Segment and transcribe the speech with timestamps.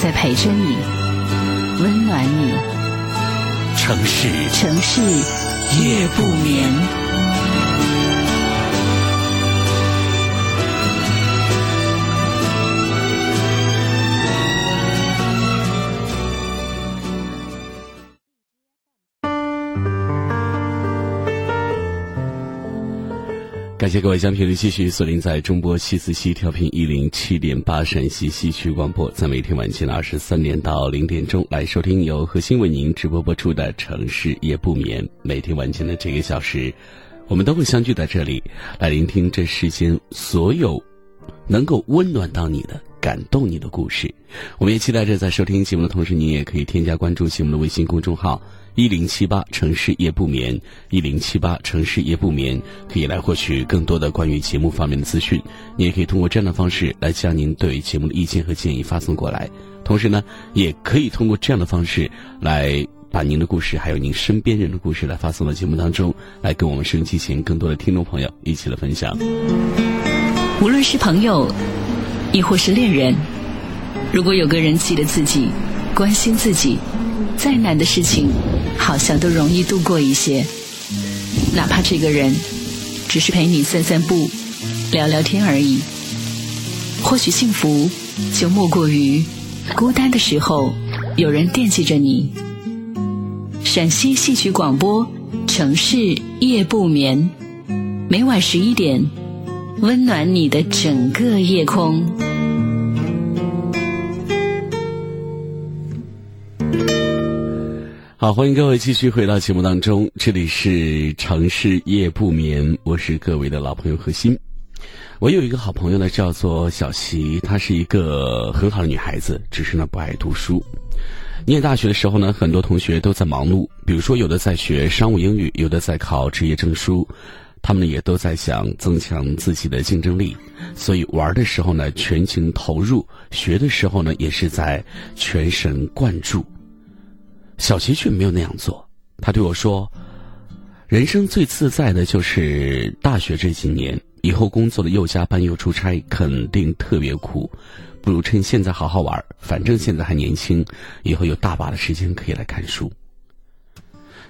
[0.00, 0.76] 在陪着你，
[1.80, 2.54] 温暖你。
[3.76, 5.02] 城市，城市
[5.82, 6.97] 夜不眠。
[23.88, 35.08] 感谢各位将频率继续锁定在中波七四七调频一零七点八陕西西区广播，在每天晚间的二十三点到零点钟来收听由核心为您直播播出的城市夜不眠。
[35.22, 36.70] 每天晚间的这个小时，
[37.28, 38.42] 我们都会相聚在这里，
[38.78, 40.78] 来聆听这世间所有
[41.46, 44.14] 能够温暖到你的、感动你的故事。
[44.58, 48.42] 我们也期待着在收听节目的同时，您也可以添加关注节目的微信公众号。
[48.78, 50.56] 一零七八城市夜不眠，
[50.90, 55.42] 一零七八城市夜不眠，可以来获取更多的关于节目方面的资讯。
[55.76, 59.50] 你也可以通过这样的方式来将您对节目的意见和建议发送过来。
[59.84, 60.22] 同时呢，
[60.54, 62.08] 也可以通过这样的方式
[62.40, 69.18] 来把您的故事，还有您身边人的故事来发送到节目当中，来跟我们收音机前更多的听众朋友一起来分享。
[70.62, 71.52] 无论是朋友，
[72.32, 73.12] 亦或是恋人，
[74.12, 75.48] 如果有个人记得自己，
[75.96, 76.78] 关心自己。
[77.36, 78.28] 再难的事情，
[78.88, 80.46] 好像都容易度过一些。
[81.54, 82.34] 哪怕这个人
[83.06, 84.30] 只是陪你散散步、
[84.90, 85.80] 聊聊天而已。
[87.02, 87.90] 或许幸福
[88.34, 89.22] 就莫过于
[89.76, 90.72] 孤单的时候
[91.18, 92.32] 有人惦记着你。
[93.62, 95.06] 陕西戏曲广播，
[95.46, 97.28] 城市夜不眠，
[98.08, 99.04] 每晚十一点，
[99.80, 102.27] 温暖你的整个夜空。
[108.20, 114.36] 好，欢迎各位继续回到节目当中，这里是城市夜不眠，我是各位的老朋友何欣。
[115.20, 120.60] 我有一个好朋友呢，叫做小齐，她是一个很好的女孩子，只是呢不爱读书。
[121.46, 127.06] 念大学的时候呢，很多同学都在忙碌，比如说有的在学商务英语，有的在考职业证书，
[127.62, 130.36] 他们也都在想增强自己的竞争力，
[130.74, 136.44] 所以玩的时候呢全情投入，学的时候呢也是在全神贯注。
[137.58, 138.88] 小齐却没有那样做，
[139.18, 139.90] 他对我说
[140.88, 147.50] ：“人生最自在的就是大学这几年，以后工作了又加班又出差，肯定特别苦，
[148.00, 150.64] 不如趁现在好好玩，反正现在还年轻，
[151.02, 152.90] 以后有大把的时间可以来看书。”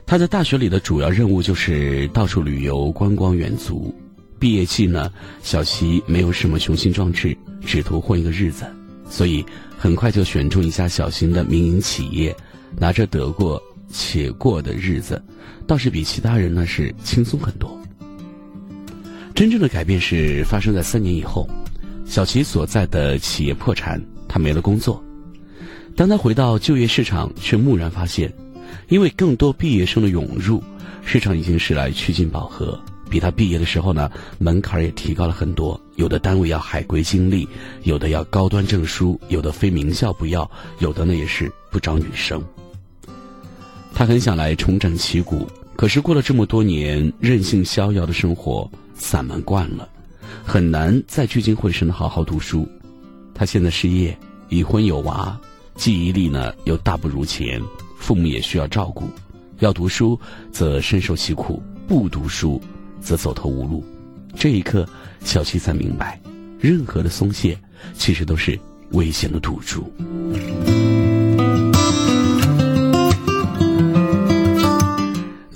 [0.06, 3.94] 他在大学里的主要任务就是到处旅游、观光远足。
[4.40, 5.12] 毕业季呢，
[5.42, 8.64] 小齐没有什么雄心壮志，只图混一个日子，
[9.10, 9.44] 所以
[9.76, 12.34] 很快就选中一家小型的民营企业。
[12.80, 15.22] 拿着得过且过的日子，
[15.66, 17.78] 倒是比其他人呢是轻松很多。
[19.34, 21.48] 真正的改变是发生在三年以后，
[22.04, 25.02] 小齐所在的企业破产，他没了工作。
[25.94, 28.32] 当他回到就业市场，却蓦然发现，
[28.88, 30.62] 因为更多毕业生的涌入，
[31.04, 32.78] 市场已经是来趋近饱和。
[33.10, 35.80] 比他毕业的时候呢，门槛也提高了很多。
[35.96, 37.48] 有的单位要海归经历，
[37.84, 42.44] 有的要高端证书，有的非名校不要，有的呢也是不招女生。
[43.94, 49.88] 他很想来重整旗鼓，可是过了这么多年任性逍遥的生活，散漫惯了，
[50.44, 52.68] 很难再聚精会神的好好读书。
[53.34, 54.16] 他现在失业，
[54.48, 55.38] 已婚有娃，
[55.74, 57.60] 记忆力呢又大不如前，
[57.98, 59.08] 父母也需要照顾，
[59.58, 60.18] 要读书
[60.52, 62.60] 则深受其苦，不读书。
[63.00, 63.84] 则走投无路，
[64.34, 64.84] 这一刻，
[65.20, 66.20] 小七才明白，
[66.58, 67.56] 任何的松懈，
[67.94, 68.58] 其实都是
[68.90, 69.88] 危险的赌注。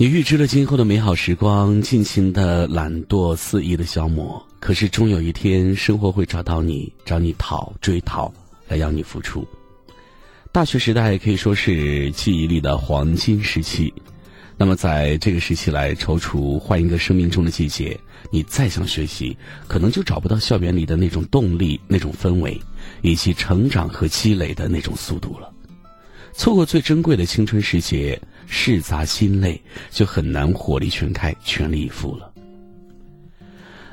[0.03, 8.29] 你预知了今后的美好时光，尽情的懒惰肆意的消磨，可是终有一天，生活会找到你，找你讨追讨，
[8.67, 9.47] 来要你付出。
[10.51, 13.93] 大学时代可以说是记忆里的黄金时期。
[14.57, 17.97] 那么，在这个时期来踌躇换一个生命中的季节，
[18.29, 19.37] 你再想学习，
[19.69, 22.59] 可能就找不到校园里的那种动力、那种氛围，
[23.03, 25.52] 以及成长和积累的那种速度了。
[26.35, 29.59] 错过最珍贵的青春时节，事杂心累，
[29.91, 32.31] 就很难火力全开、全力以赴了。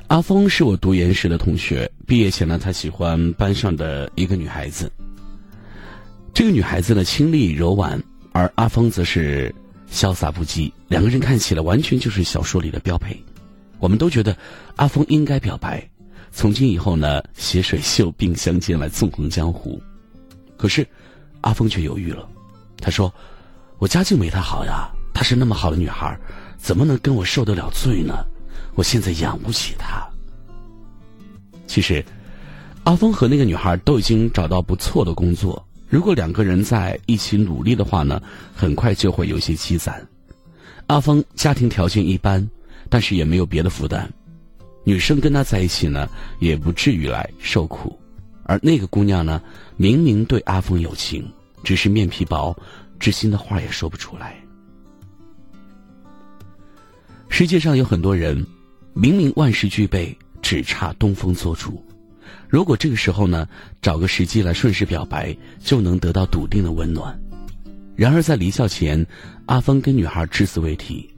[0.09, 4.91] 阿峰是我读研时的同学，毕业前呢，他喜欢班上的一个女孩子。
[6.35, 8.03] 这个女孩子呢，清丽柔婉，
[8.33, 9.55] 而阿峰则是
[9.93, 10.73] 潇洒不羁。
[10.89, 13.17] 两个人看起来完全就是小说里的标配。
[13.79, 14.37] 我们都觉得
[14.77, 15.89] 阿峰应该表白，
[16.33, 19.81] 从今以后呢，携水袖并相间来纵横江湖。
[20.57, 20.87] 可是
[21.43, 22.29] 阿峰却犹豫了，
[22.79, 23.13] 他说
[23.79, 26.19] ：“我家境没她好呀，她是那么好的女孩，
[26.59, 28.15] 怎么能跟我受得了罪呢？
[28.75, 30.07] 我现在养不起她。”
[31.67, 32.05] 其实，
[32.85, 35.65] 阿峰和那个女孩都已经找到不错的工作。
[35.89, 38.21] 如果两个人在一起努力的话呢，
[38.55, 40.07] 很快就会有些积攒。
[40.87, 42.49] 阿峰家庭条件一般，
[42.89, 44.11] 但是也没有别的负担，
[44.83, 46.09] 女生跟他在一起呢，
[46.39, 48.00] 也不至于来受苦。
[48.51, 49.41] 而那个姑娘呢，
[49.77, 51.25] 明明对阿峰有情，
[51.63, 52.53] 只是面皮薄，
[52.99, 54.35] 知心的话也说不出来。
[57.29, 58.45] 世界上有很多人，
[58.93, 61.81] 明明万事俱备，只差东风做主。
[62.49, 63.47] 如果这个时候呢，
[63.81, 67.17] 找个时机来顺势表白，就能得到笃定的温暖。
[67.95, 69.07] 然而在离校前，
[69.47, 71.09] 阿峰跟女孩只字未提。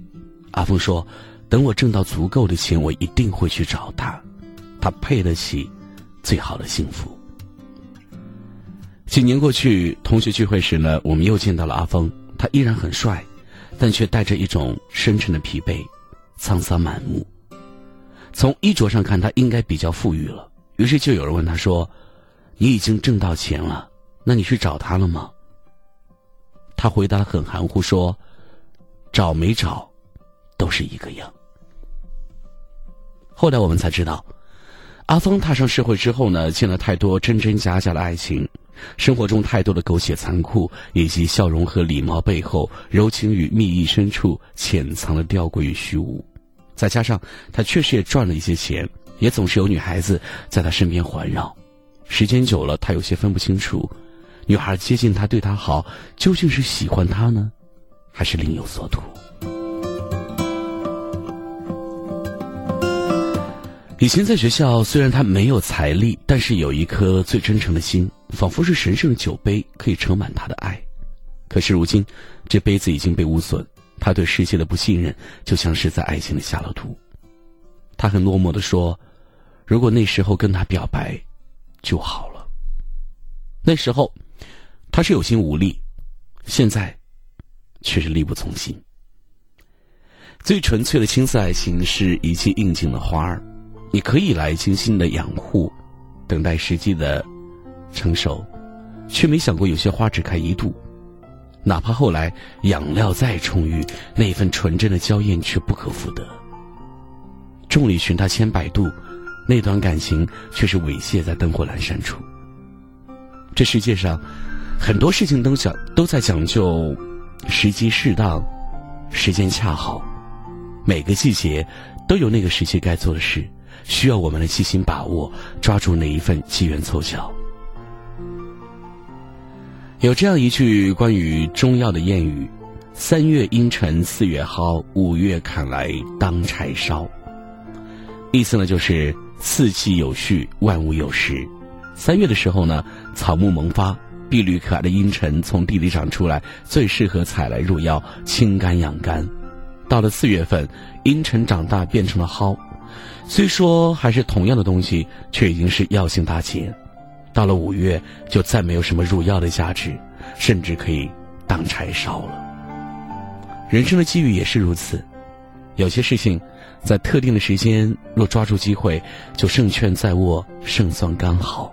[0.50, 1.06] 阿峰说
[1.49, 4.23] ：“等我挣到足够的钱，我一定会去找她，
[4.82, 5.67] 她配得起
[6.23, 7.19] 最好的幸福。”
[9.12, 12.11] 几年过去，同学聚会时呢，我们又见到了阿峰。
[12.38, 13.23] 他依然很帅，
[13.79, 15.85] 但却带着一种深沉的疲惫，
[16.41, 17.23] 沧桑满目。
[18.32, 20.50] 从衣着上看，他应该比较富裕了。
[20.76, 21.88] 于是就有人问他说
[22.56, 23.87] ：“你已经挣到钱了，
[24.25, 25.31] 那你去找他了吗？”
[26.75, 28.17] 他回答的很含糊说
[29.12, 29.87] ：“找没找，
[30.56, 31.31] 都是一个样。”
[33.37, 34.25] 后来我们才知道，
[35.05, 38.49] 阿峰踏上社会之后呢，见了太多真真假假的爱情，
[38.96, 46.25] 生活中太多的狗血残酷，以及笑容和礼貌背后柔情与蜜意深处潜藏的吊诡与虚无。
[46.75, 47.20] 再加上
[47.52, 48.88] 他确实也赚了一些钱。
[49.19, 51.55] 也总是有女孩子在他身边环绕，
[52.08, 53.88] 时间久了，他有些分不清楚，
[54.46, 55.87] 女孩接近他、对他好，
[56.17, 57.52] 究竟是喜欢他呢，
[58.11, 59.00] 还是另有所图？
[64.02, 70.76] 以前在学校，虽然他没有财力，但是有一颗最真诚的心，仿佛是神圣的酒杯，可以盛满他的爱。
[71.49, 72.04] 可是如今，
[72.49, 73.64] 这杯子已经被污损，
[74.00, 75.14] 他对世界的不信任，
[75.44, 76.99] 就像是在爱情里下了毒。
[77.96, 78.99] 他很落寞的说。
[79.64, 81.16] 如果那时候跟他表白，
[81.81, 82.44] 就好了。
[83.62, 84.12] 那时候，
[84.90, 85.81] 他是有心无力，
[86.44, 86.93] 现在，
[87.82, 88.76] 却是力不从心。
[90.40, 93.40] 最纯粹的青涩爱情是一季应景的花儿，
[93.92, 95.72] 你可以来精心的养护，
[96.26, 97.24] 等待时机的
[97.92, 98.44] 成熟，
[99.06, 100.74] 却没想过有些花只开一度，
[101.62, 103.84] 哪怕后来养料再充裕，
[104.16, 106.26] 那份纯真的娇艳却不可复得。
[107.68, 108.90] 众里寻他千百度。
[109.44, 112.22] 那段感情却是猥亵在灯火阑珊处。
[113.56, 114.18] 这世界上，
[114.78, 116.96] 很多事情都讲都在讲究
[117.48, 118.40] 时机适当，
[119.10, 120.00] 时间恰好，
[120.86, 121.66] 每个季节
[122.06, 123.44] 都有那个时期该做的事，
[123.84, 125.31] 需要我们的细心把握，
[125.61, 127.32] 抓住那一份机缘凑巧。
[130.00, 132.49] 有这样一句关于中药的谚语
[132.93, 137.08] ：“三月阴沉四月蒿，五月砍来当柴烧。”
[138.32, 139.14] 意思呢就是。
[139.44, 141.44] 四季有序，万物有时。
[141.96, 143.99] 三月的时候呢，草木萌发，
[144.31, 149.28] 碧绿可爱的阴沉从地里长出来，最适合采来入药，清肝养肝。
[149.88, 150.68] 到了四月份，
[151.02, 152.56] 阴沉长大变成了蒿，
[153.34, 156.70] 虽说还是同样的东西，却已经是药性大减。
[157.32, 157.98] 到了五月，
[158.28, 159.98] 就再没有什么入药的价值，
[160.36, 161.10] 甚至可以
[161.46, 163.66] 当柴烧了。
[163.70, 165.02] 人生的机遇也是如此，
[165.76, 166.38] 有些事情。
[166.84, 169.02] 在特定的时间，若抓住机会，
[169.34, 171.72] 就胜券在握，胜算刚好；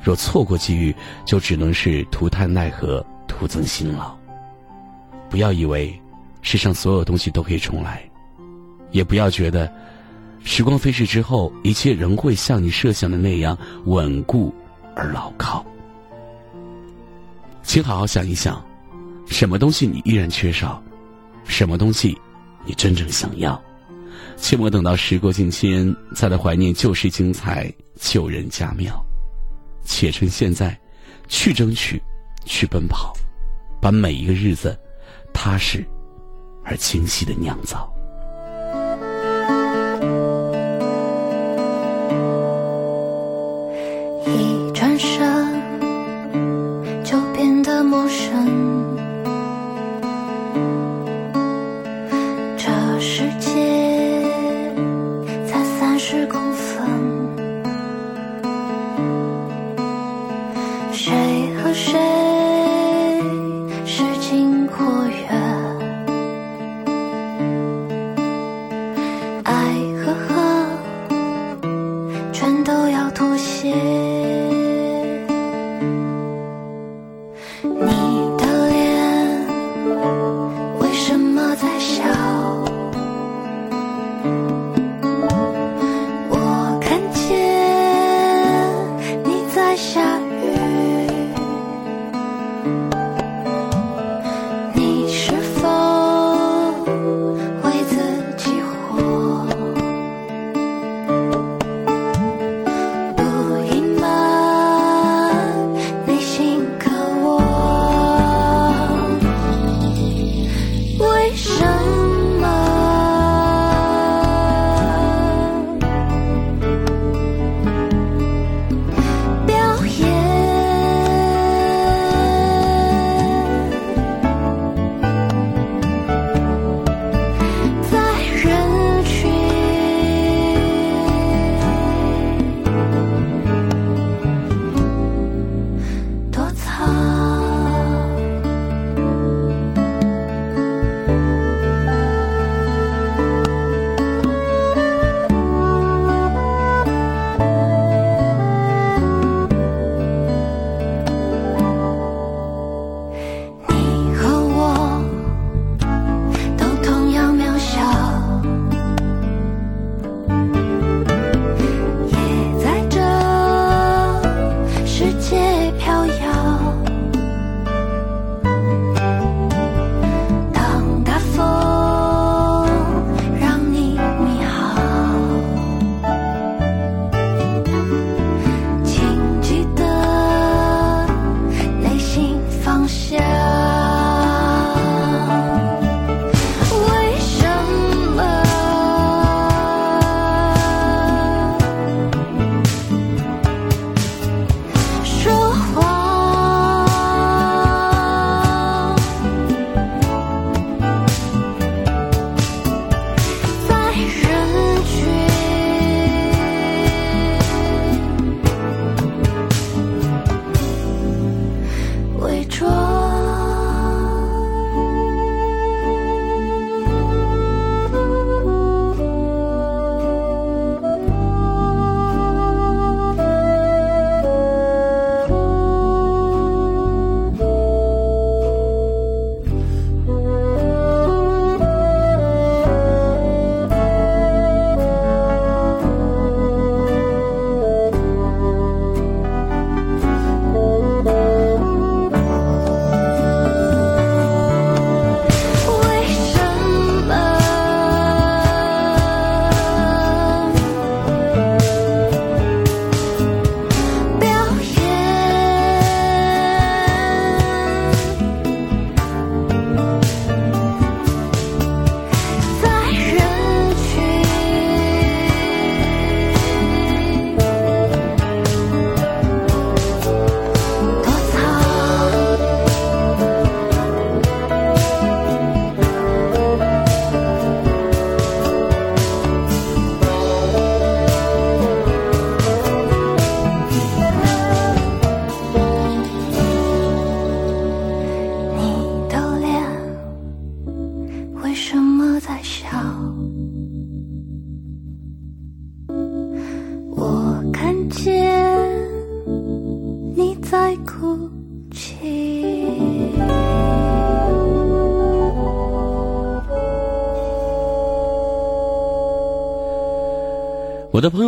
[0.00, 0.94] 若错过机遇，
[1.26, 4.16] 就只能是徒叹奈何，徒增辛劳。
[5.28, 5.92] 不要以为
[6.40, 8.00] 世上所有东西都可以重来，
[8.92, 9.68] 也不要觉得
[10.44, 14.54] 时光飞逝之后，一切仍会像你设想的那样稳固
[14.94, 15.64] 而牢靠。
[17.62, 18.62] 请好好想一想，
[19.26, 20.80] 什么东西你依然缺少，
[21.44, 22.16] 什么东西
[22.66, 23.60] 你真正想要。
[24.36, 28.94] 切莫等到时过境迁，再来怀念旧时精彩、旧人佳妙。
[29.86, 30.78] 且趁现在，
[31.26, 32.00] 去争取，
[32.44, 33.14] 去奔跑，
[33.80, 34.78] 把每一个日子
[35.32, 35.84] 踏实
[36.64, 37.93] 而清晰的酿造。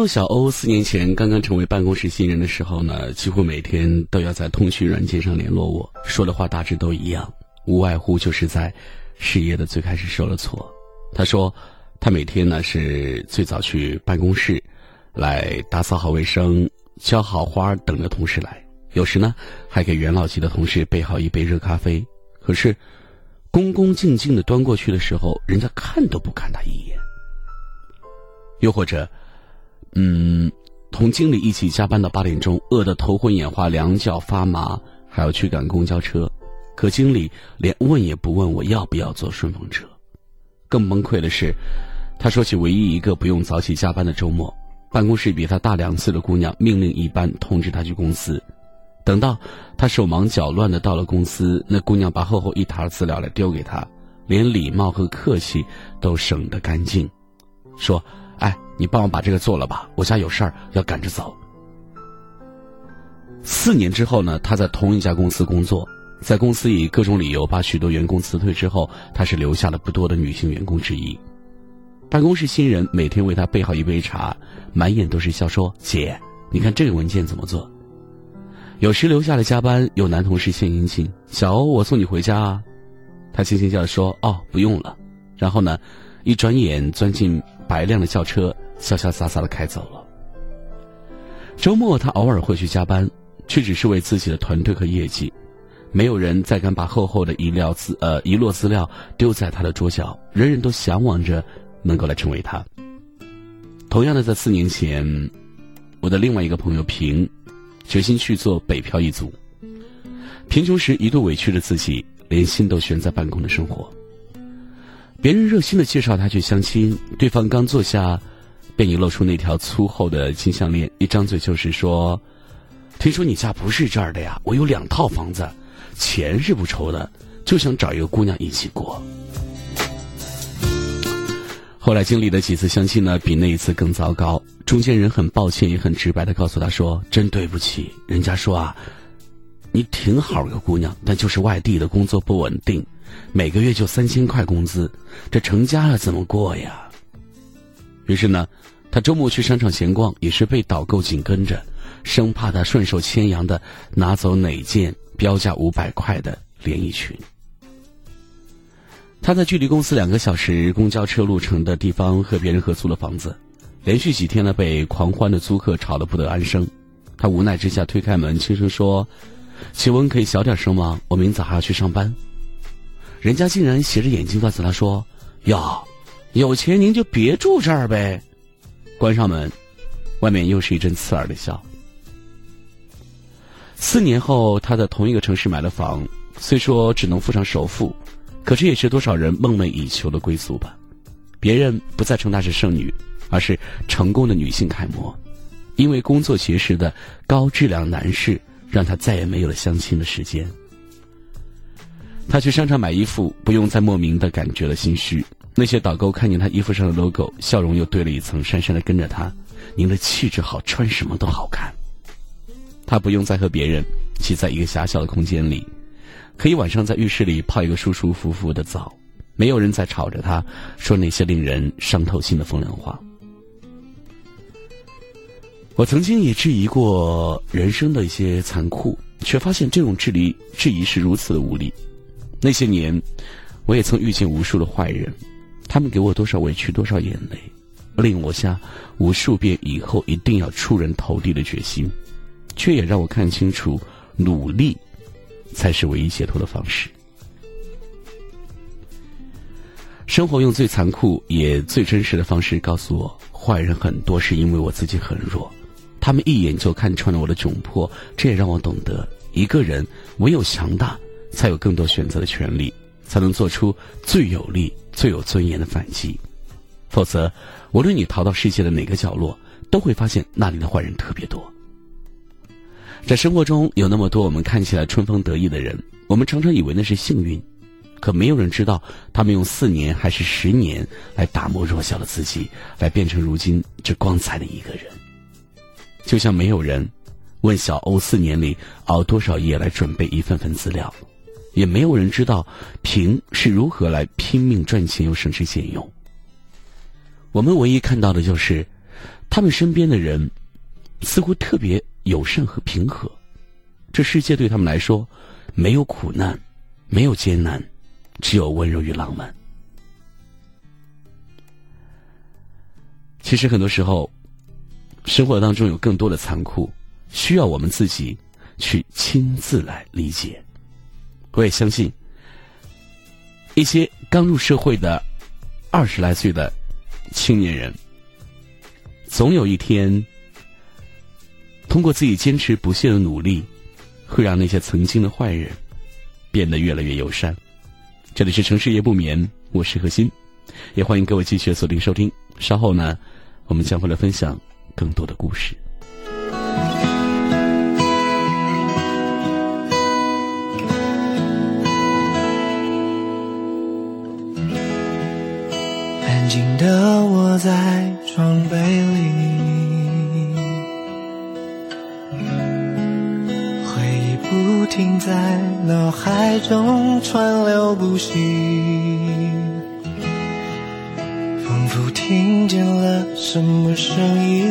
[0.06, 7.32] 小欧四年前刚刚成为办公室新人的时候呢，几乎每天都要在通讯软件上联络我，说的话大致都一样，
[7.66, 8.72] 无外乎就是在
[9.18, 10.70] 事业的最开始受了挫。
[11.12, 11.52] 他说，
[11.98, 14.62] 他每天呢是最早去办公室，
[15.14, 16.68] 来打扫好卫生、
[17.00, 18.62] 浇好花，等着同事来。
[18.92, 19.34] 有时呢，
[19.68, 22.04] 还给元老级的同事备好一杯热咖啡。
[22.40, 22.74] 可是，
[23.50, 26.98] 恭恭敬敬的端过去的时候，人家看都不看他一眼。
[28.60, 29.08] 又或者。
[29.98, 30.52] 嗯，
[30.90, 36.30] 同经理一起加班到八点钟，饿得头昏眼花，两脚发麻，还要去赶公交车。
[36.76, 39.86] 可经理连问也不问我要不要坐顺风车。
[40.68, 41.50] 更崩溃的是，
[42.18, 44.54] 他说起唯一一个不用早起加班的周末，
[44.92, 48.42] 办公室比他大两岁的姑娘命令一般通知他去公司。
[49.02, 49.38] 等到
[49.78, 53.82] 他手忙脚乱的到了公司，那姑娘把厚厚一沓资料来丢给他，
[54.26, 55.64] 连礼貌和客气
[56.02, 57.08] 都省得干净，
[57.78, 58.04] 说。
[58.38, 61.34] 哎，你帮我把这个做了吧，我家有事儿要赶着走。
[63.42, 65.88] 四年之后呢，他在同一家公司工作，
[66.20, 71.18] 在公司以各种理由把许多员工辞退之后，他是留下了不多的女性员工之一。
[72.10, 74.36] 办公室新人每天为他备好一杯茶，
[74.72, 76.18] 满眼都是笑，说：“姐，
[76.50, 77.70] 你看这个文件怎么做？”
[78.80, 82.62] 有时留下来加班，有男同事献殷勤：“小欧，我送你回家啊。”
[83.32, 84.96] 他轻轻笑说：“哦，不用了。”
[85.36, 85.78] 然后呢，
[86.24, 87.42] 一转眼钻进。
[87.68, 90.04] 白亮的轿车潇潇洒洒的开走了。
[91.56, 93.10] 周末他偶尔会去加班，
[93.48, 95.32] 却只是为自己的团队和业绩。
[95.92, 101.42] 没有人再敢把厚厚的一料资呃遗落资料丢在他的桌角，人人都向往着
[101.82, 102.62] 能够来成为他。
[103.88, 105.30] 同样的，在四年前，
[106.00, 107.26] 我的另外一个朋友平，
[107.84, 109.32] 决心去做北漂一族。
[110.48, 113.90] 贫穷时一度委屈着自己，连心都悬在半空的生活。
[115.26, 118.16] 别人热心的介绍他去相亲，对方刚坐下，
[118.76, 122.22] 便已露出那条粗厚的金项链，一张嘴就是说
[123.00, 124.40] ：“听说你家不是这儿的呀？
[124.44, 125.44] 我有两套房子，
[125.96, 127.10] 钱是不愁的，
[127.44, 129.02] 就想找一个姑娘一起过。”
[131.76, 134.40] 后来经历了几次相亲呢，比那一次更糟糕。
[134.64, 138.76] 中间人很抱歉，也很直白的告诉他说：“真对不起，人家说啊，
[139.76, 142.82] 你挺好个姑娘，但就是外地的工作不稳定。”
[143.30, 144.90] 每个月就三千块工资，
[145.30, 146.88] 这成家了怎么过呀？
[148.06, 148.48] 于是呢，
[148.90, 151.62] 他周末去商场闲逛，也是被导购紧跟着，
[152.04, 153.60] 生怕他顺手牵羊的
[153.92, 157.14] 拿走哪件标价五百块的连衣裙。
[159.20, 163.36] 他在距离公司两个小时公交车路程的地方和别人合租了房子，
[163.84, 166.66] 连续几天呢被狂欢的租客吵得不得安生。
[167.18, 169.06] 他无奈之下推开门，轻声说
[169.72, 171.00] ：“请问可以小点声吗？
[171.08, 172.12] 我明早还要去上班。”
[173.20, 175.04] 人家竟然斜着眼睛告诉他说
[175.44, 175.82] ：“哟，
[176.32, 178.22] 有钱您就别住这儿呗。”
[178.98, 179.50] 关上门，
[180.20, 181.60] 外面又是一阵刺耳的笑。
[183.74, 186.06] 四年后，他在同一个城市买了房，
[186.38, 187.94] 虽说只能付上首付，
[188.44, 190.76] 可这也是多少人梦寐以求的归宿吧。
[191.38, 192.92] 别人不再称她是剩女，
[193.28, 195.14] 而是成功的女性楷模。
[195.76, 196.92] 因为工作结识的
[197.26, 200.46] 高质量男士，让他再也没有了相亲的时间。
[202.28, 205.24] 他去商场买衣服，不用再莫名的感觉了心虚。
[205.54, 209.32] 那些导购看见他衣服上的 logo，笑容又堆了一层，讪讪的跟着他
[209.74, 211.72] ：“您的气质好，穿什么都好看。”
[212.84, 213.82] 他不用再和别人
[214.18, 215.66] 挤在一个狭小的空间里，
[216.36, 218.92] 可以晚上在浴室里泡一个舒舒服服的澡，
[219.34, 220.44] 没有人再吵着他
[220.76, 223.00] 说那些令人伤透心的风凉话。
[225.76, 231.70] 我曾经也质疑过人生的一些残酷，却发现这种质疑质疑是如此的无力。
[232.40, 233.00] 那些年，
[233.66, 235.12] 我也曾遇见无数的坏人，
[235.68, 237.38] 他们给我多少委屈，多少眼泪，
[238.02, 238.58] 令我下
[238.96, 241.86] 无数遍以后一定要出人头地的决心，
[242.56, 243.78] 却也让我看清楚，
[244.16, 244.74] 努力
[245.52, 246.88] 才是唯一解脱的方式。
[250.06, 255.52] 生活用最残酷也最真实的方式告诉我，坏人很多是因为我自己很弱，
[256.06, 259.84] 他们一眼就看穿了我的窘迫，这也让我懂得，一个人
[260.18, 260.96] 唯有强大。
[261.32, 262.72] 才有更多选择的权利，
[263.04, 266.16] 才能做出最有力、最有尊严的反击。
[266.88, 267.30] 否则，
[267.72, 269.36] 无论你逃到世界的哪个角落，
[269.68, 271.44] 都会发现那里的坏人特别多。
[273.04, 277.42] 在生活中有那么多我们看起来春风得意的人，我们常常以为那是幸运，
[277.98, 278.80] 可没有人知道
[279.12, 284.84] 他们用四年还是十年来打磨弱小的自己，来变成如今这光彩的一个人。
[286.06, 286.88] 就像没有人
[287.42, 290.92] 问小欧四年里熬多少夜来准备一份份资料。
[291.52, 292.46] 也没有人知道
[292.82, 295.92] 平是如何来拼命赚钱又省吃俭用。
[297.32, 298.66] 我们唯一看到的就是
[299.30, 300.30] 他们身边的人
[301.00, 303.10] 似乎特别友善和平和。
[303.90, 305.08] 这世界对他们来说，
[305.54, 306.38] 没有苦难，
[306.88, 307.62] 没有艰难，
[308.20, 309.34] 只有温柔与浪漫。
[313.22, 314.10] 其实很多时候，
[315.06, 316.70] 生活当中有更多的残酷，
[317.08, 318.16] 需要我们自己
[318.58, 320.42] 去亲自来理解。
[321.32, 321.90] 我也相信，
[323.54, 325.02] 一些刚入社会的
[325.70, 326.52] 二十来岁的
[327.12, 327.72] 青年人，
[329.06, 330.04] 总有一天，
[331.68, 333.42] 通过自己坚持不懈的努力，
[334.06, 335.50] 会让那些曾经的坏人
[336.32, 337.34] 变得越来越友善。
[338.12, 340.10] 这里是城市夜不眠，我是何欣，
[340.74, 342.10] 也欢迎各位继续锁定收听。
[342.40, 342.98] 稍后呢。
[343.48, 344.36] 我们将会来分享
[344.76, 345.56] 更多的故事。
[356.06, 359.10] 安静的我在床被里，
[363.64, 368.12] 回忆不停在脑海中川流不息。
[372.64, 374.44] 了什么声音，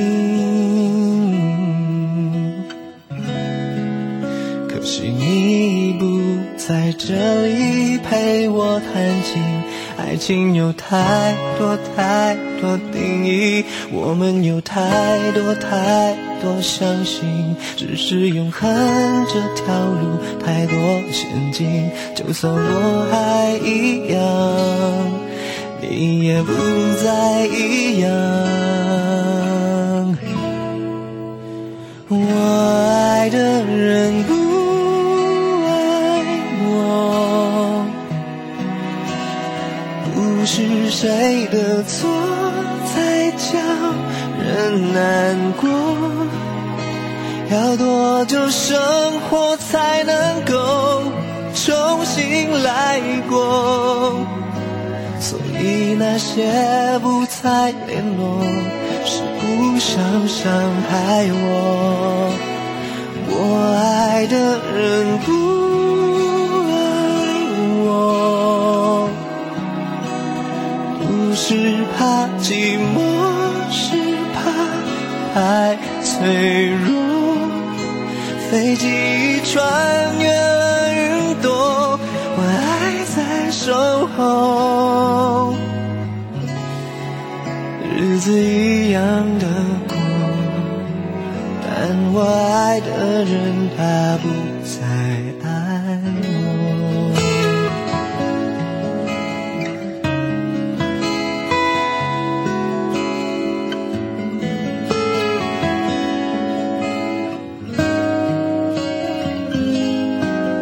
[4.67, 6.05] 可惜你不
[6.57, 9.41] 在这里陪我谈情。
[9.97, 18.69] 爱情有太多太多定义，我们有太多太多相信，只是永恒
[19.27, 20.75] 这条路太多
[21.11, 25.24] 陷阱，就算我还一样。
[25.87, 26.51] 你也不
[27.03, 28.09] 再一样，
[32.09, 32.15] 我
[32.91, 34.33] 爱的人不
[35.67, 35.69] 爱
[36.65, 37.85] 我，
[40.13, 42.09] 不是谁的错
[42.93, 43.45] 才叫
[44.43, 45.69] 人难过，
[47.51, 48.75] 要多久生
[49.29, 51.03] 活才能够
[51.53, 54.17] 重新来过？
[55.65, 58.39] 你那些不再联络，
[59.03, 60.45] 是不想伤
[60.87, 62.31] 害我。
[63.27, 63.33] 我
[63.73, 64.35] 爱的
[64.75, 65.27] 人不
[66.69, 66.73] 爱
[67.83, 69.09] 我，
[70.99, 72.95] 不是怕寂寞，
[73.71, 73.97] 是
[74.35, 74.37] 怕
[75.33, 75.35] 太
[76.03, 76.85] 脆弱。
[78.51, 79.55] 飞机穿
[80.19, 80.29] 越
[92.17, 94.29] 我爱的人他不
[94.63, 94.79] 再
[95.43, 95.49] 爱
[96.23, 97.11] 我。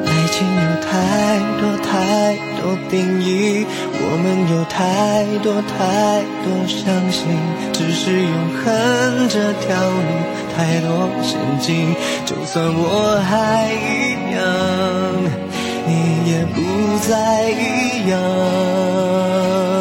[0.07, 0.89] 爱情有太
[1.61, 1.93] 多太
[2.59, 3.67] 多定义。
[4.05, 7.29] 我们有太多太多相信，
[7.71, 9.97] 只是永恒这条路
[10.55, 11.95] 太多陷阱。
[12.25, 13.75] 就算我还一
[14.33, 14.41] 样，
[15.87, 15.91] 你
[16.31, 16.57] 也不
[17.07, 19.72] 再一样。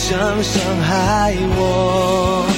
[0.00, 2.57] 想伤害我。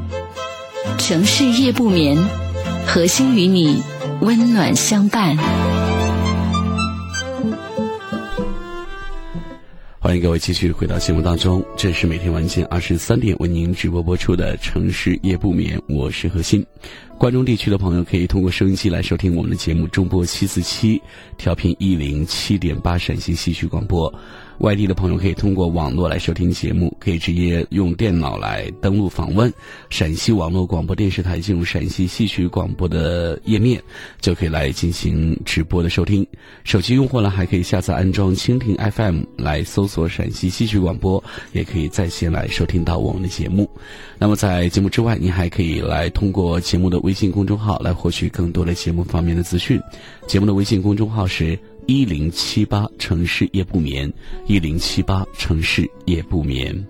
[1.01, 2.15] 城市夜不眠，
[2.85, 3.81] 核心与你
[4.21, 5.35] 温暖相伴。
[9.97, 16.63] 欢迎各位继续回到节目当中，这是每天晚间二十三点为您直播播出的《城市夜不眠》，我是何心。
[17.17, 21.01] 关中地区的朋友可以通过收音机来收听我们的节目，中波七四七，
[21.35, 24.13] 调频一零七点八陕西戏曲广播。
[24.61, 29.51] 外地的朋友可以通过网络来收听节目，可以直接用电脑来登录访问
[29.89, 33.81] 陕西网络广播电视台，进入陕西戏曲广播的页面，
[34.19, 36.25] 就可以来进行直播的收听。
[36.63, 43.67] 手机用户呢，还可以下载安装蜻蜓 FM 来搜索陕西戏曲广播，也可以在线来收听到我们的节目。
[44.19, 49.81] 那么在节目之外，您还可以来通过节目的微信公众号来获取更多的节目方面的资讯。
[50.27, 51.57] 节目的微信公众号是。
[51.87, 54.11] 一零七八城市夜不眠，
[54.47, 56.87] 一零七八城市夜不眠。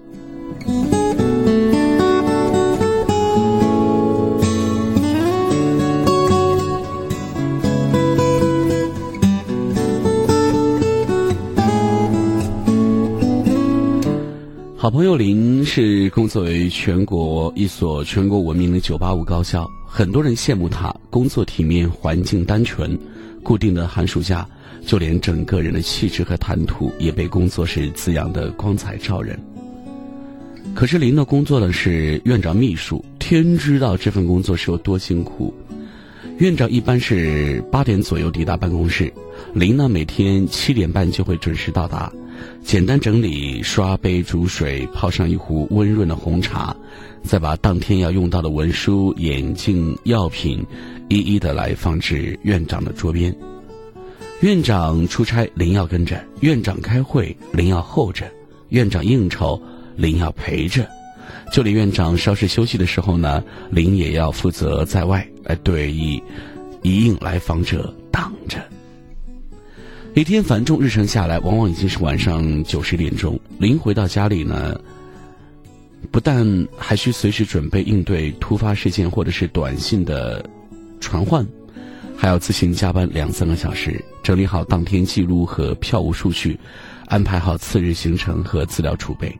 [14.77, 22.97] 好朋友林是工作于全国一所全国闻名的九八五高校，很多人羡慕他工作体面、环境单纯、
[23.43, 24.47] 固定的寒暑假。
[24.85, 29.39] 就连整个人的气质和谈吐也被工作室滋养的光彩照人。
[30.73, 35.53] 可是林的工作呢是院长秘书，天知道这份工作是有多辛苦。
[36.37, 39.11] 院长一般是八点左右抵达办公室，
[39.53, 42.11] 林呢每天七点半就会准时到达，
[42.63, 46.75] 简单整理、刷杯、煮水、泡上一壶温润的红茶，
[47.21, 50.65] 再把当天要用到的文书、眼镜、药品
[51.09, 53.35] 一一的来放置院长的桌边。
[54.41, 58.25] 院长出差，林要跟着；院长开会，林要候着；
[58.69, 59.61] 院长应酬，
[59.95, 60.83] 林要陪着。
[61.53, 66.21] 就连院长稍事休息的时候呢，林也要负责在外来对一
[66.81, 68.57] 一应来访者挡着。
[70.15, 73.39] 一天繁重日程下来，往往已经是晚上九十点钟。
[73.59, 74.81] 林回到家里呢，
[76.09, 80.43] 不但还需随时准备应对突发事件或者是短信的
[80.99, 81.45] 传唤。
[82.21, 86.55] 还要自行加班两三个小时，整理好当天记录和票务数据，
[87.07, 89.35] 安排好次日行程和资料储备。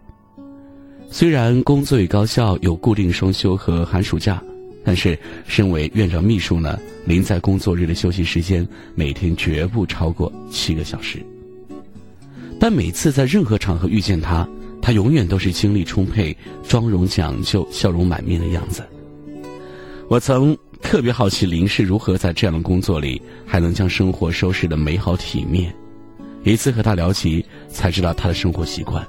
[1.07, 4.41] 虽然工作与高校有固定双休和寒暑假，
[4.83, 5.15] 但是
[5.45, 11.23] 身为院长秘书呢，您在工作日的休息时间每天绝不超过七个小时。
[12.59, 14.49] 但每次在任何场合遇见他，
[14.81, 16.35] 他永远都是精力充沛、
[16.67, 18.81] 妆容讲究、笑容满面的样子。
[20.09, 20.57] 我曾。
[20.81, 25.73] 特别好奇林是如何在这样的工作里还能将生活收拾的美好体面。
[26.43, 29.05] 一次和他聊起，才知道他的生活习惯。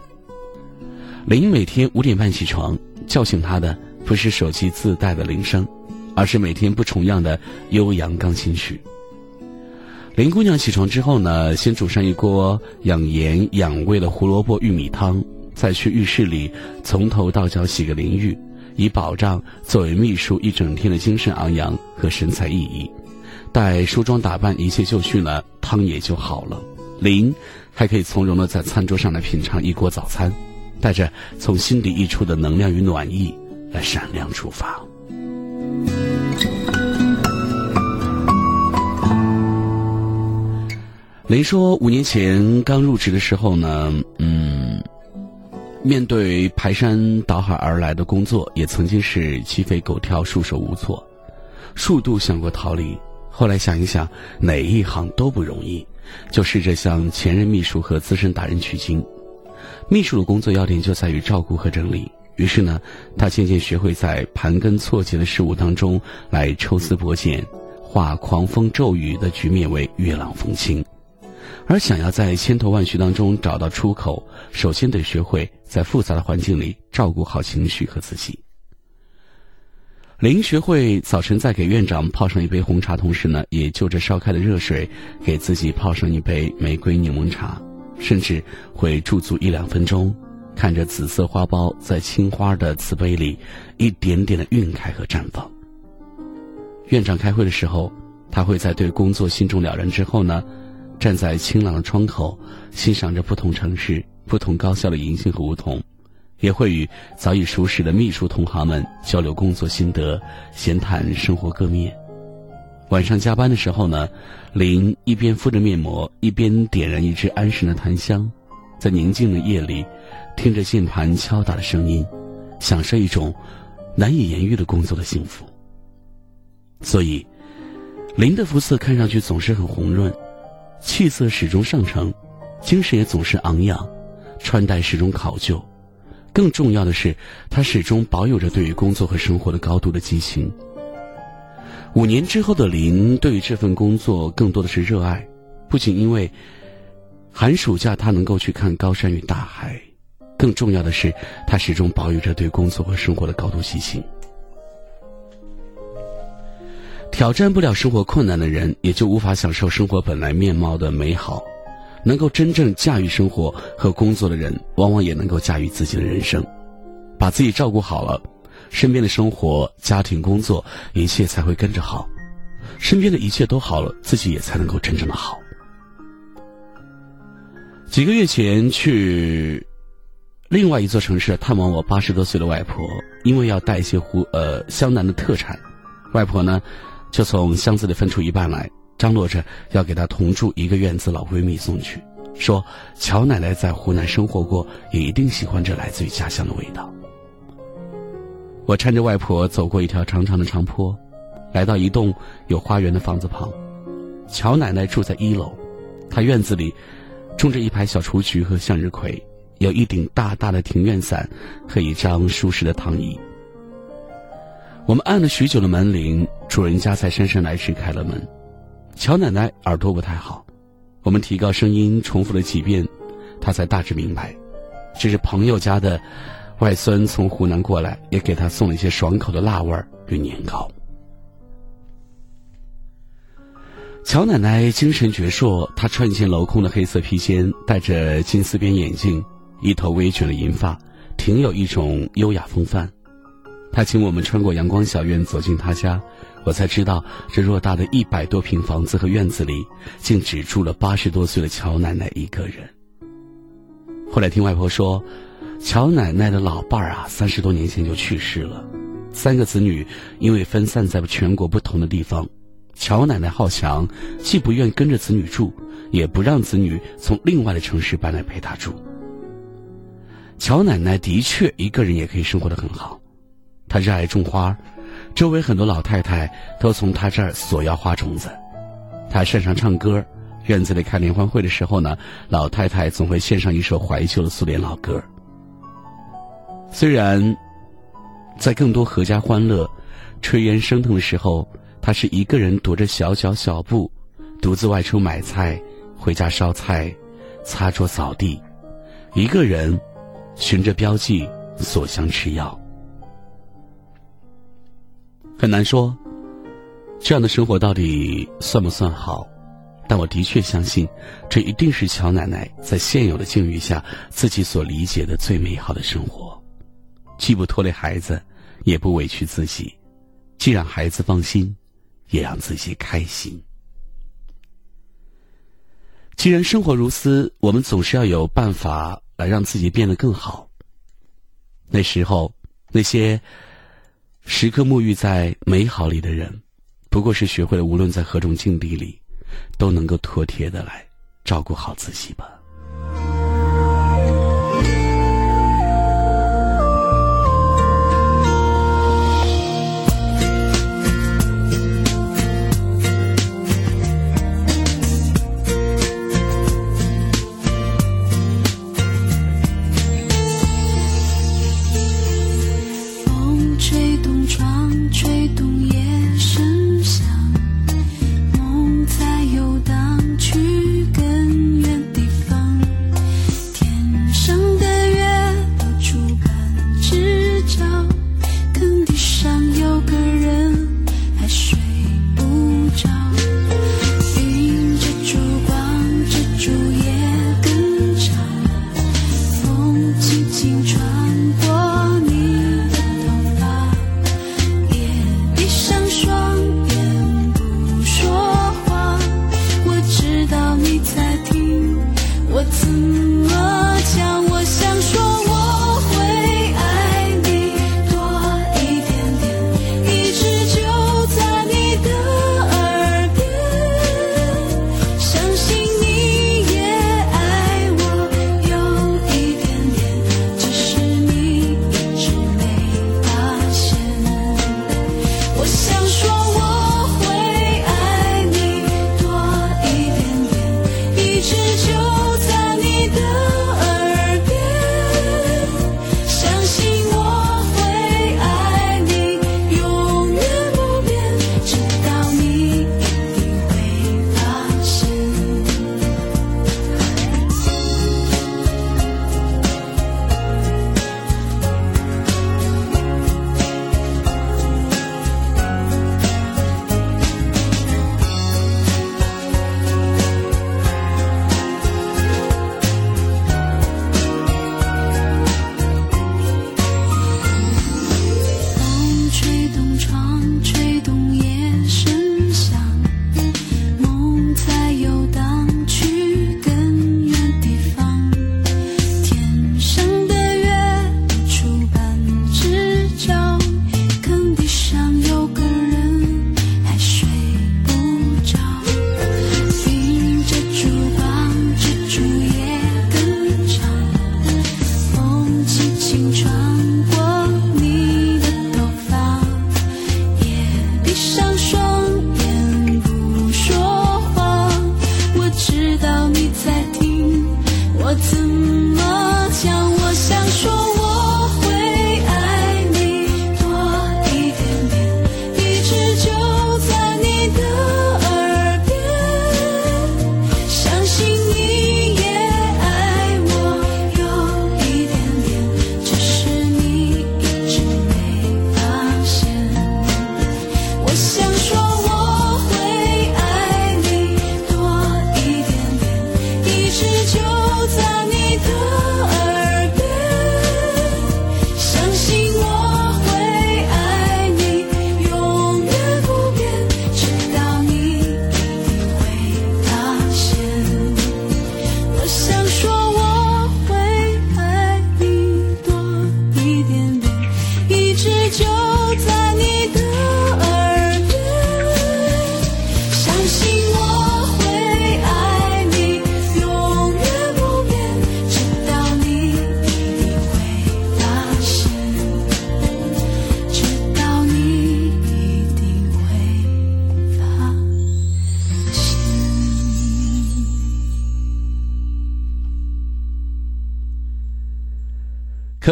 [1.26, 5.66] 林每天五点半起床，叫醒他的不是手机自带的铃声，
[6.14, 7.38] 而是每天不重样的
[7.70, 8.80] 悠扬钢琴曲。
[10.14, 16.50] 林姑娘起床之后呢，先煮上一锅养颜养胃的胡萝卜玉米汤，再去浴室里
[16.84, 18.36] 从头到脚洗个淋浴。
[18.76, 22.90] 以保障作为秘书一整天的精神昂扬和神采奕奕。
[23.52, 26.60] 待梳妆打扮一切就绪了，汤也就好了。
[27.00, 27.34] 林
[27.74, 30.32] 还可以从容的在餐桌上来品尝一锅早餐，
[30.80, 33.34] 带着从心底溢出的能量与暖意
[33.70, 34.80] 来闪亮出发。
[41.26, 44.82] 林说，五年前刚入职的时候呢，嗯。
[45.84, 51.04] 面对排山倒海而来的工作，也曾经是鸡飞狗跳、束手无措，
[51.74, 52.96] 数度想过逃离。
[53.28, 55.84] 后来想一想，哪一行都不容易，
[56.30, 59.04] 就试着向前任秘书和资深达人取经。
[59.88, 62.80] 秘书的工作要点就在于照顾和整理，于是呢，
[63.18, 67.44] 他渐渐学会在盘根错节的事物当中来抽丝剥茧，
[67.82, 70.84] 化狂风骤雨的局面为月朗风清。
[71.66, 78.38] 而想要在千头万绪当中找到出口，首先得学会在复杂的环境里照顾好情绪和自己。
[80.18, 84.88] 林学会早晨在给院长泡上一杯红茶，同时呢，也就着烧开的热水
[85.24, 87.60] 给自己泡上一杯玫瑰柠檬茶，
[87.98, 88.42] 甚至
[88.74, 90.14] 会驻足一两分钟，
[90.54, 93.38] 看着紫色花苞在青花的瓷杯里
[93.78, 95.50] 一点点的晕开和绽放。
[96.88, 97.92] 院长开会的时候。
[98.34, 100.42] 他会在对工作心中了然之后呢，
[101.02, 102.38] 站在清朗的窗口，
[102.70, 105.82] 欣赏着不同城市、不同高校的银杏和梧桐，
[106.38, 111.92] 也会与早已熟识的秘书同行们交流工作心得，闲谈生活各面。
[112.90, 114.08] 晚上加班的时候呢，
[114.52, 118.30] 林一边敷着面膜，一边点燃一支安神的檀香，
[118.78, 119.84] 在宁静的夜里，
[120.36, 122.06] 听着键盘敲打的声音，
[122.60, 123.34] 享受一种
[123.96, 125.44] 难以言喻的工作的幸福。
[126.80, 127.26] 所以。
[128.14, 130.12] 林的肤色看上去总是很红润，
[130.82, 132.12] 气色始终上乘，
[132.60, 133.88] 精神也总是昂扬，
[134.38, 135.62] 穿戴始终考究。
[136.32, 137.14] 更重要的是，
[137.48, 140.52] 他始终保有着对于工作和生活的高度的激情。
[141.94, 145.26] 五年之后的林，对于这份工作更多的是热爱，
[145.68, 146.30] 不仅因为
[147.30, 149.80] 寒暑假他能够去看高山与大海，
[150.36, 151.14] 更重要的是，
[151.46, 154.02] 他始终保有着对工作和生活的高度激情。
[157.12, 161.40] 挑战不了生活困难的人，也就无法享受生活本来面貌的美好。
[162.04, 166.44] 能够真正驾驭生活和工作的人，往往也能够驾驭自己的人生。
[167.18, 168.20] 把自己照顾好了，
[168.70, 172.08] 身边的生活、家庭、工作，一切才会跟着好。
[172.78, 175.38] 身边的一切都好了，自己也才能够真正的好。
[177.86, 179.64] 几个月前去
[180.48, 182.84] 另外一座城市探望我八十多岁的外婆，
[183.22, 185.56] 因为要带一些湖呃湘南的特产，
[186.14, 186.60] 外婆呢。
[187.12, 192.02] 就从箱子里分出一半来，张罗着要给她同住一个院子老闺蜜送去，
[192.34, 192.64] 说
[192.98, 196.92] 乔奶奶在湖南生活过，也一定喜欢这来自于家乡的味道。
[198.64, 200.96] 我搀着外婆走过一条长长的长坡，
[201.52, 202.14] 来到一栋
[202.46, 203.52] 有花园的房子旁。
[204.26, 205.52] 乔奶奶住在一楼，
[206.08, 206.72] 她院子里
[207.36, 209.22] 种着一排小雏菊和向日葵，
[209.58, 211.28] 有一顶大大的庭院伞
[211.68, 213.20] 和一张舒适的躺椅。
[214.84, 218.20] 我们按了许久的门铃，主人家才姗姗来迟开了门。
[218.96, 220.44] 乔奶奶耳朵不太好，
[221.04, 222.86] 我们提高声音重复了几遍，
[223.40, 224.34] 她才大致明白，
[224.98, 226.00] 这是朋友家的
[226.58, 230.68] 外孙从湖南过来，也给她送了一些爽口的辣味儿与年糕。
[234.04, 239.24] 乔奶奶精神矍铄，她穿一件镂空的黑色披肩，戴着金丝边眼镜，
[239.62, 240.76] 一头微卷的银发，
[241.16, 242.90] 挺有一种优雅风范。
[243.72, 246.00] 他请我们穿过阳光小院走进他家，
[246.44, 249.66] 我才知道这偌大的一百多平房子和院子里，
[249.98, 252.68] 竟只住了八十多岁的乔奶奶一个人。
[254.12, 255.02] 后来听外婆说，
[255.58, 258.62] 乔奶奶的老伴儿啊，三十多年前就去世了，
[259.10, 259.86] 三个子女
[260.18, 262.28] 因为分散在全国不同的地方，
[262.74, 265.50] 乔奶奶好强，既不愿跟着子女住，
[265.90, 268.74] 也不让子女从另外的城市搬来陪她住。
[270.38, 273.00] 乔奶奶的确一个人也可以生活的很好。
[273.68, 274.56] 他热爱种花，
[275.14, 278.30] 周围很多老太太都从他这儿索要花种子。
[279.10, 280.04] 他擅长唱歌，
[280.46, 281.96] 院子里开联欢会的时候呢，
[282.28, 285.02] 老太太总会献上一首怀旧的苏联老歌。
[286.70, 287.36] 虽然
[288.38, 289.70] 在更多阖家欢乐、
[290.22, 291.46] 炊烟升腾的时候，
[291.82, 293.90] 他是一个人踱着小脚小步，
[294.40, 295.60] 独自外出买菜、
[295.96, 296.94] 回家烧菜、
[297.44, 298.40] 擦桌扫地，
[299.14, 299.78] 一个人
[300.34, 302.58] 循着标记索香吃药。
[305.42, 305.92] 很难说，
[307.00, 309.26] 这样的生活到底算不算好？
[309.88, 310.88] 但我的确相信，
[311.28, 316.40] 这一定是乔奶奶在现有的境遇下自己所理解的最美好的生活，
[317.18, 318.22] 既不拖累孩子，
[318.62, 319.74] 也不委屈自己，
[320.38, 321.52] 既让孩子放心，
[322.10, 323.42] 也让自己开心。
[326.14, 330.48] 既然生活如斯，我们总是要有办法来让自己变得更好。
[331.68, 332.32] 那时候，
[332.70, 333.20] 那些。
[334.24, 336.40] 时刻沐浴在美好里的人，
[336.90, 338.98] 不过是学会了无论在何种境地里，
[339.58, 340.84] 都能够妥帖的来
[341.24, 342.41] 照顾好自己吧。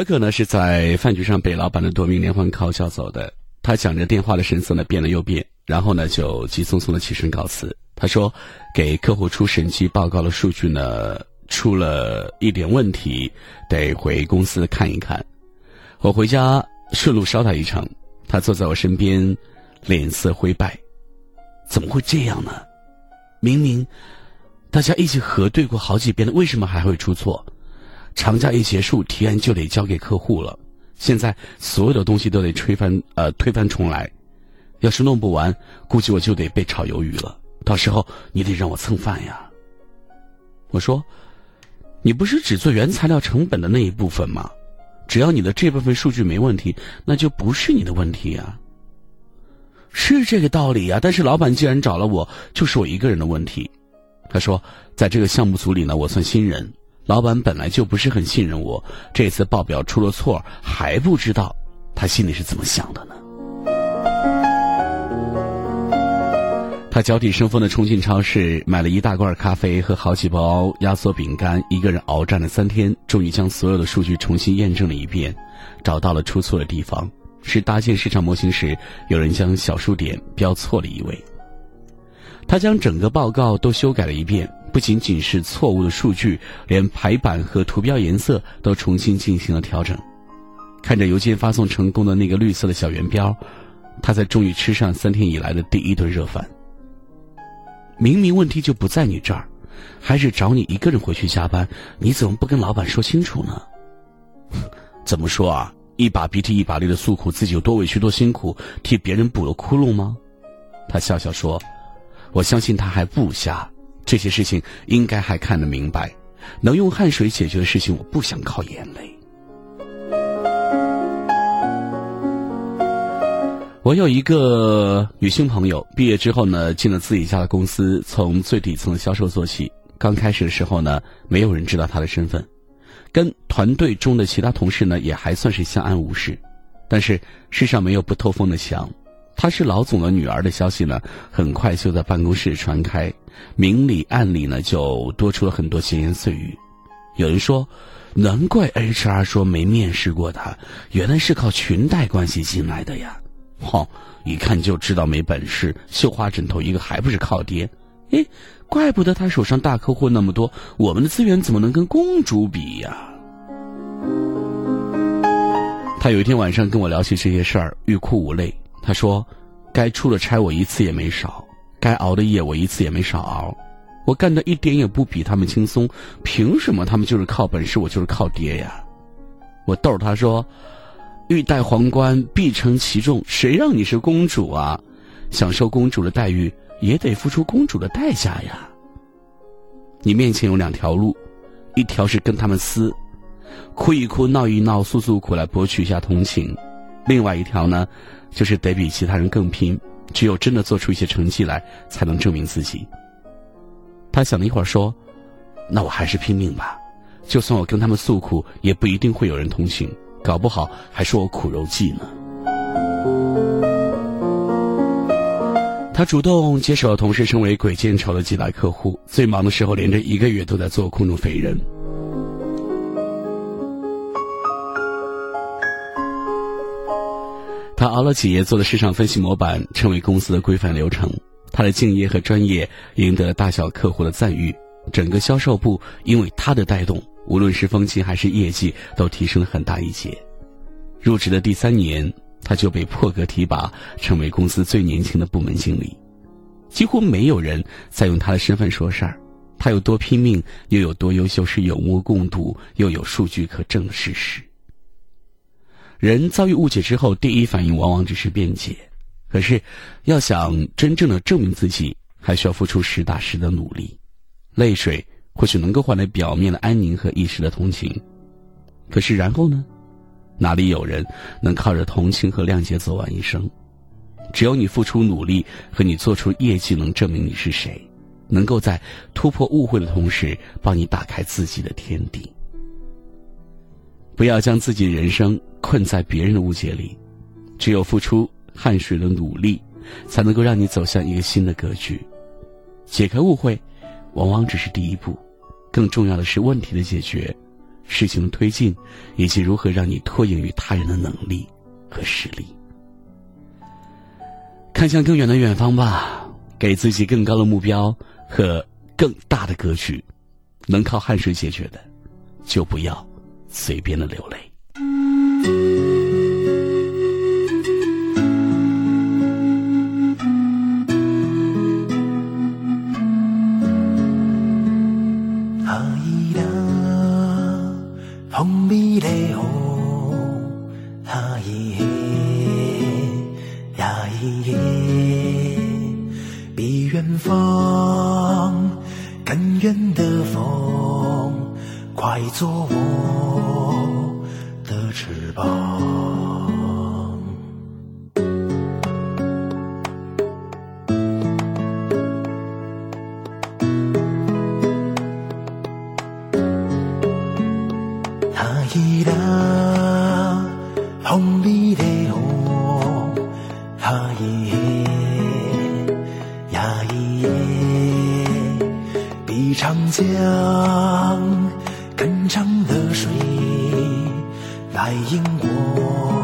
[0.01, 3.31] 可可呢是在饭局上被老板的夺命连环 call 叫走的。
[3.61, 7.77] 他讲着电话的神色呢变了又变，然后呢就急匆匆的起身告辞。
[7.95, 8.33] 他说
[8.75, 13.31] ：“给客户出审计报告的数据呢出了一点问题，
[13.69, 15.23] 得回公司看一看。”
[16.01, 17.87] 我回家顺路捎他一程。
[18.27, 19.37] 他坐在我身边，
[19.85, 20.79] 脸色灰败。
[21.69, 22.53] 怎么会这样呢？
[23.41, 23.87] 明明
[24.71, 27.45] 大家一起核对过好几遍了，为什么还会出错？
[28.15, 30.59] 长假一结束，提案就得交给客户了。
[30.97, 34.11] 现在所有的东西都得推翻，呃，推翻重来。
[34.81, 35.55] 要是弄不完，
[35.89, 37.37] 估计我就得被炒鱿鱼了。
[37.65, 39.41] 到时候你得让我蹭饭呀。
[40.71, 41.03] 我说，
[42.03, 44.51] 你不是只做原材料成本的那一部分吗？
[45.09, 48.59] 只要你的这部分数据没问题，那就不是你的问题啊。
[49.91, 50.99] 是这个道理呀。
[51.03, 53.71] 但是老板既然找了我，就是我一个人的问题。
[54.29, 54.63] 他说，
[54.95, 56.73] 在这个项目组里呢，我算新人。
[57.11, 58.81] 老板本来就不是很信任我，
[59.13, 61.53] 这次报表出了错还不知道，
[61.93, 63.17] 他心里是怎么想的呢？
[66.89, 75.35] 他脚底生风的冲进超市，买了一大罐咖啡和好几包压缩饼干，一个人鏖战了三天，终于将所有的数据重新验证了一遍，
[75.83, 77.11] 找到了出错的地方，
[77.43, 81.25] 是搭建市场模型时有人将小数点标错了一位。
[82.47, 84.49] 他将整个报告都修改了一遍。
[84.73, 89.99] 不仅仅是错误的数据，连排版和图标颜色都重新进行了调整。
[90.83, 93.37] 看着邮件发送成功的那个绿色的小圆标，
[94.03, 96.49] 他才终于吃上三天以来的第一顿热饭。
[97.99, 99.47] 明明问题就不在你这儿，
[100.01, 101.69] 还是找你一个人回去加班，
[101.99, 103.61] 你怎么不跟老板说清楚呢？
[105.05, 105.75] 怎么说啊？
[105.97, 110.17] 一把鼻涕一把泪的诉苦自己有多委屈多辛苦，替别人补了窟窿吗？
[110.89, 111.61] 他笑笑说
[112.33, 113.71] ：“我相信他还不瞎。”
[114.11, 116.13] 这些事情应该还看得明白，
[116.61, 119.17] 能用汗水解决的事情，我不想靠眼泪。
[123.85, 129.71] 我有一个女性朋友，毕业之后呢，进了自己家的公司，从最底层的销售做起。
[129.97, 132.45] 刚开始的时候呢，没有人知道她的身份，
[133.13, 136.37] 跟团队中的其他同事呢，也还算是相安无事。
[136.89, 138.91] 但是世上没有不透风的墙。
[139.43, 143.11] 她是老总的女儿的消息呢，很快就在办公室传开，
[143.57, 146.55] 明里暗里呢就多出了很多闲言碎语。
[147.17, 147.67] 有人说，
[148.13, 150.55] 难怪 HR 说没面试过他，
[150.93, 153.19] 原来是靠裙带关系进来的呀！
[153.73, 153.89] 哦，
[154.27, 157.67] 一看就知道没本事，绣花枕头一个还不是靠爹？
[158.11, 158.23] 哎，
[158.69, 162.95] 怪不得他手上大客户那么多，我们的资源怎么能跟公主比呀？
[165.99, 168.55] 他有一天晚上跟我聊起这些事儿，欲哭无泪。
[168.83, 169.25] 他说
[169.73, 171.45] ：“该出的差我一次也没少，
[171.79, 173.57] 该熬的夜我一次也没少熬，
[174.07, 175.89] 我干的一点也不比他们轻松，
[176.23, 178.83] 凭什么他们就是靠本事，我就是靠爹呀？”
[179.67, 180.45] 我逗他说
[181.29, 184.81] ：“欲戴皇冠，必承其重，谁让你是公主啊？
[185.31, 188.69] 享受公主的待遇，也得付出公主的代价呀。
[190.03, 191.17] 你面前有两条路，
[191.77, 192.93] 一条是跟他们撕，
[193.75, 196.53] 哭一哭，闹一闹，诉诉苦来博取一下同情；
[197.07, 197.87] 另外一条呢？”
[198.31, 199.79] 就是得比其他人更拼，
[200.13, 202.87] 只有真的做出一些成绩来，才能证明自己。
[204.13, 204.95] 他想了一会儿，说
[205.71, 206.77] ：“那我还是拼命吧，
[207.27, 209.91] 就算我跟他们诉苦，也不一定会有人同情，
[210.23, 212.01] 搞不好还说我苦肉计呢。”
[215.93, 221.59] 他主动接手了同事称为“鬼见愁”的几大客户，最忙的时候连着一个月都在做空中飞人。
[227.81, 231.11] 他熬了几夜做的市场分析模板，成为公司的规范流程。
[231.51, 234.55] 他的敬业和专业赢得了大小客户的赞誉。
[234.93, 240.15] 整个销售部因为他的带动，无论是风气还是业绩，都提升了很大一截。
[241.01, 242.13] 入职的第三年，
[242.45, 245.97] 他就被破格提拔，成为公司最年轻的部门经理。
[246.69, 249.19] 几乎没有人再用他的身份说事儿。
[249.57, 254.43] 他有多拼命，又有多优秀，是有目共睹，又有数据可证的事实。
[256.01, 258.75] 人遭遇误解之后，第一反应往往只是辩解，
[259.29, 259.63] 可是，
[260.05, 263.99] 要想真正的证明自己，还需要付出实打实的努力。
[264.55, 267.95] 泪水或许能够换来表面的安宁和一时的同情，
[268.89, 269.63] 可是然后呢？
[270.39, 271.05] 哪里有人
[271.43, 273.49] 能靠着同情和谅解走完一生？
[274.33, 277.79] 只有你付出努力和你做出业绩，能证明你是谁，
[278.27, 278.81] 能够在
[279.13, 282.33] 突破误会的同时，帮你打开自己的天地。
[284.21, 286.95] 不要将自己人生困在别人的误解里，
[287.59, 289.59] 只有付出汗水的努力，
[290.07, 291.99] 才能够让你走向一个新的格局。
[292.85, 293.59] 解开误会，
[294.13, 295.17] 往往只是第一步，
[295.73, 297.35] 更重要的是问题的解决，
[297.85, 298.77] 事情的推进，
[299.17, 301.49] 以及如何让你脱颖于他人的能力
[301.89, 302.45] 和实力。
[304.75, 307.97] 看向更远的远方吧，给自己更高的目标
[308.29, 308.63] 和
[308.99, 310.05] 更大的格局。
[310.67, 311.81] 能靠汗水解决的，
[312.45, 313.09] 就不要
[313.51, 314.50] 随便的流泪。
[374.83, 376.20] 爱因果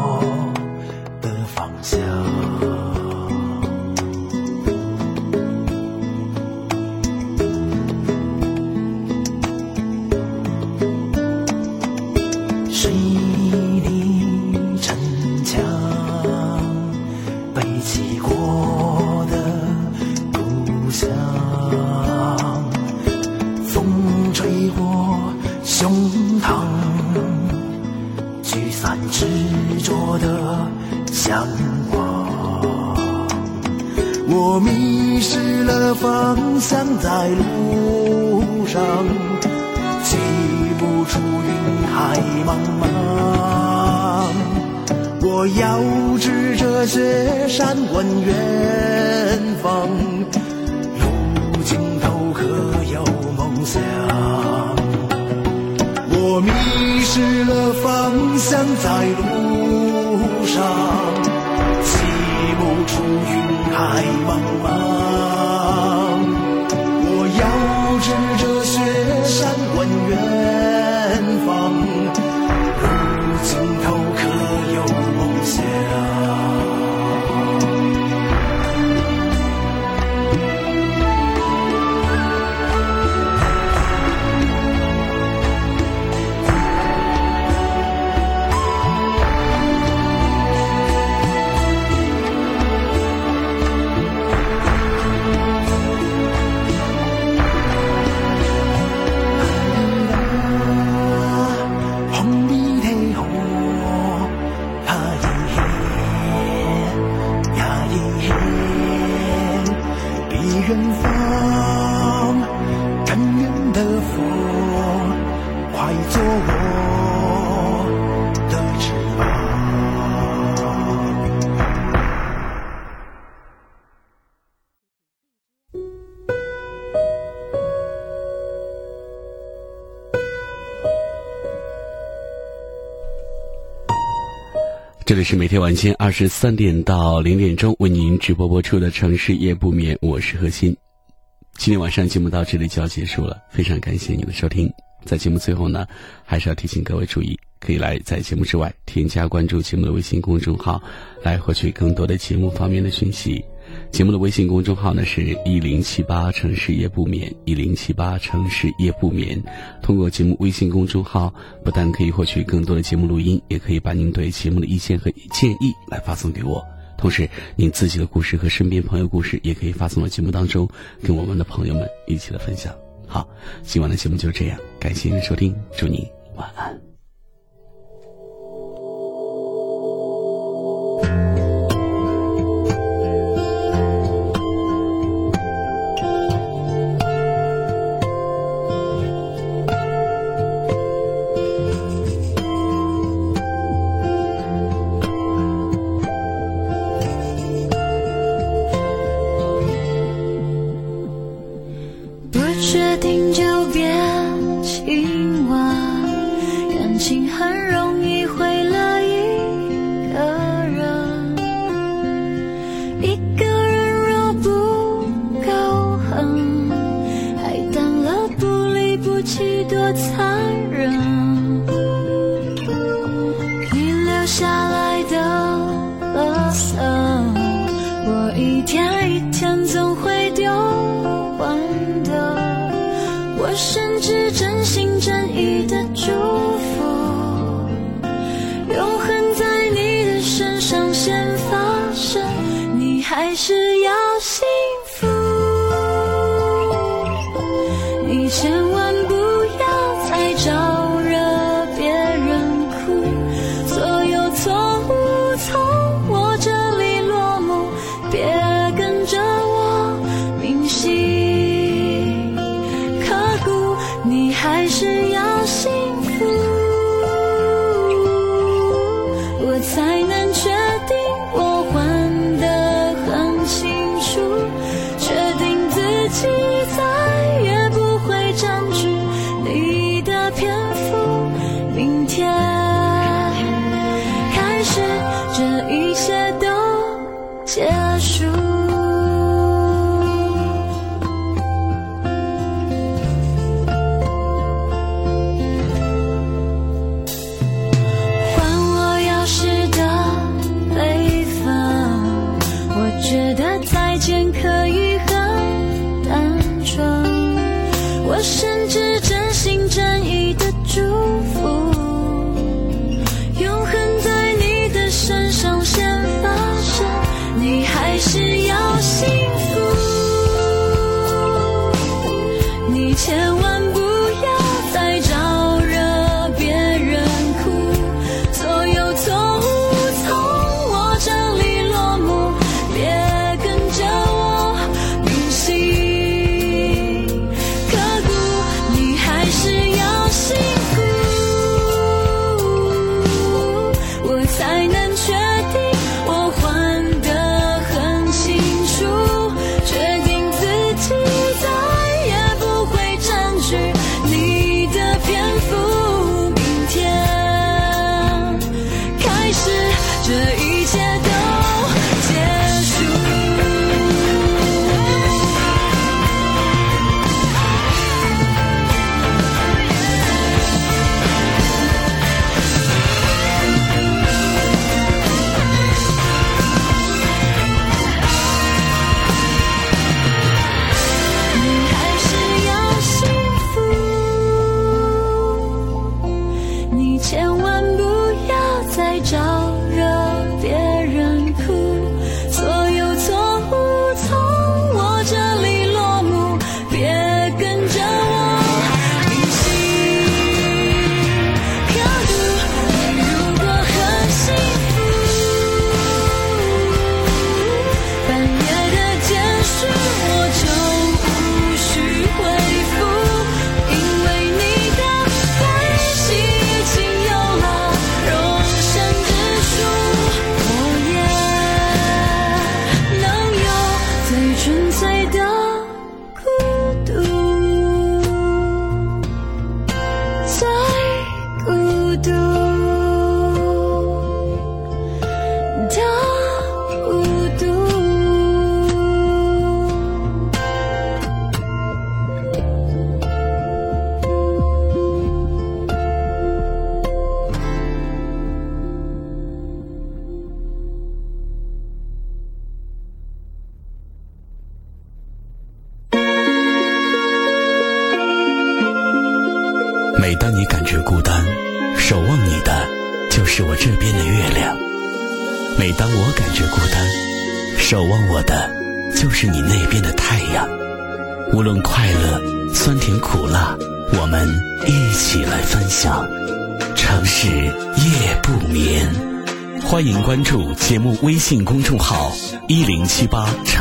[135.29, 140.73] 是每天晚间二十三点到零点钟为您直播播出的城市夜不眠，我是何鑫。
[141.57, 144.71] 今天晚上节目到这里就要结束了，非常感谢您的收听。
[145.03, 145.85] 在节目最后呢，
[146.23, 150.81] 还是要提醒各位注意，可以来在节目之外添加关注节目的微信公众号，
[151.21, 153.43] 来获取更多的节目方面的讯息。
[153.91, 159.41] 节目的微信公众号呢是一零七八城市夜不眠，一零七八城市夜不眠。
[159.81, 161.33] 通过节目微信公众号，
[161.63, 166.63] 不但可以获取更多的节目录音，也可以把您对节目的意见和建议来发送给我。
[166.97, 170.67] 同时，您自己的故事和身边朋友故事，也可以发送到节目当中，
[171.01, 172.73] 跟我们的朋友们一起来分享。
[173.07, 173.27] 好，
[173.63, 176.81] 今晚的节目就这样，感谢您的收听，祝您晚安。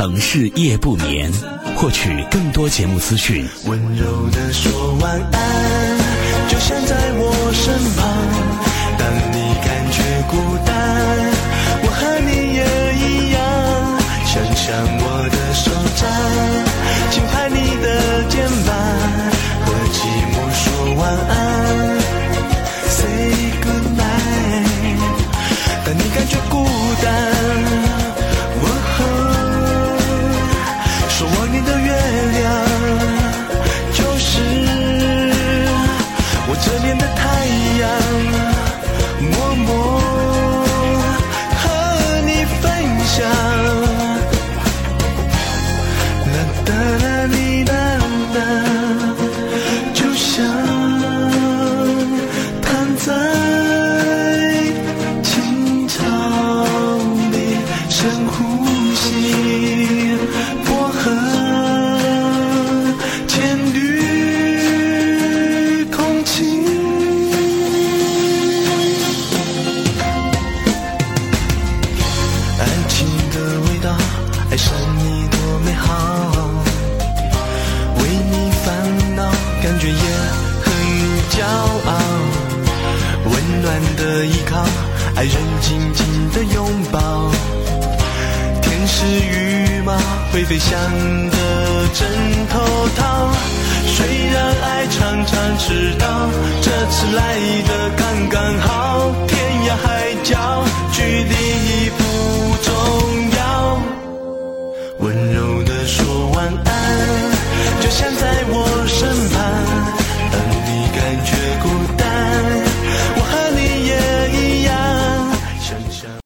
[0.06, 1.32] 城市夜不眠，
[1.74, 3.44] 获取更多节目资讯。
[3.64, 5.98] 温柔的说晚安，
[6.48, 8.15] 就像在我身旁。